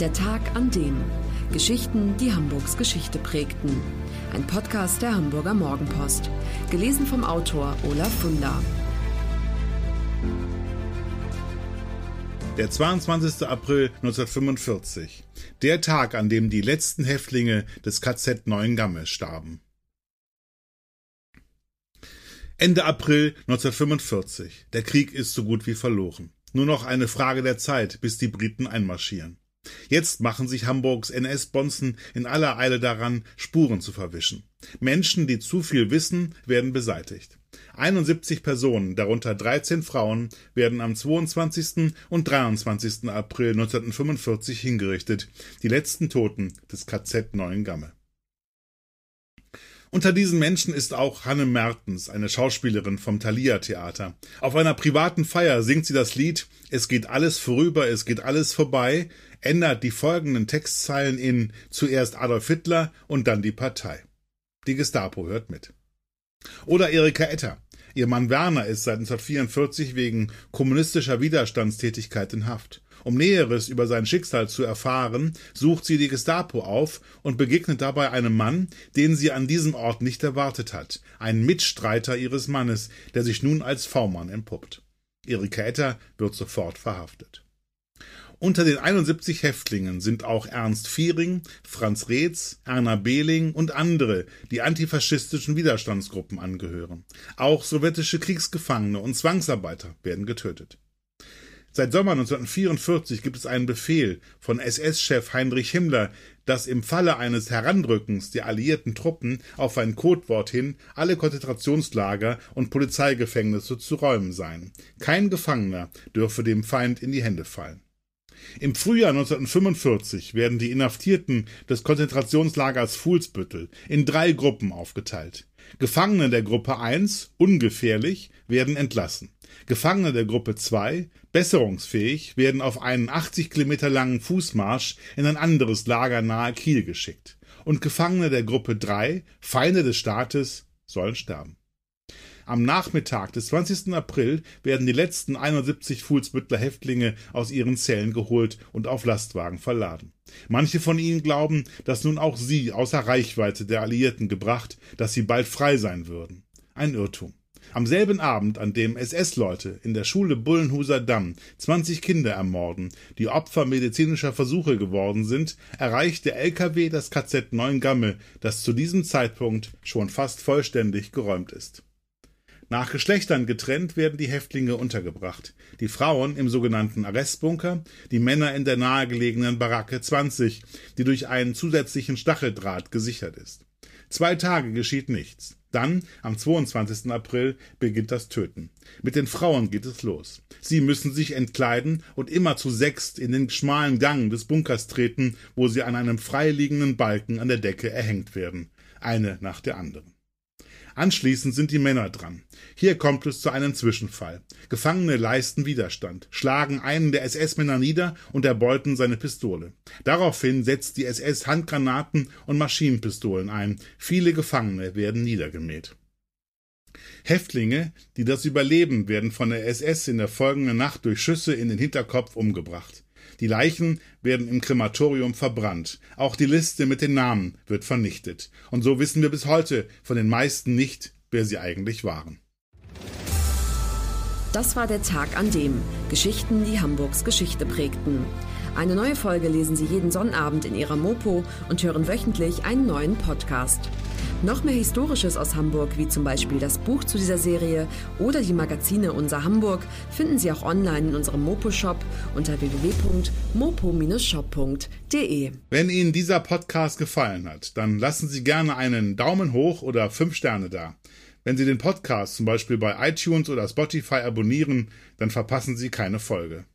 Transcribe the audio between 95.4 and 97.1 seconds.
Widerstandsgruppen angehören.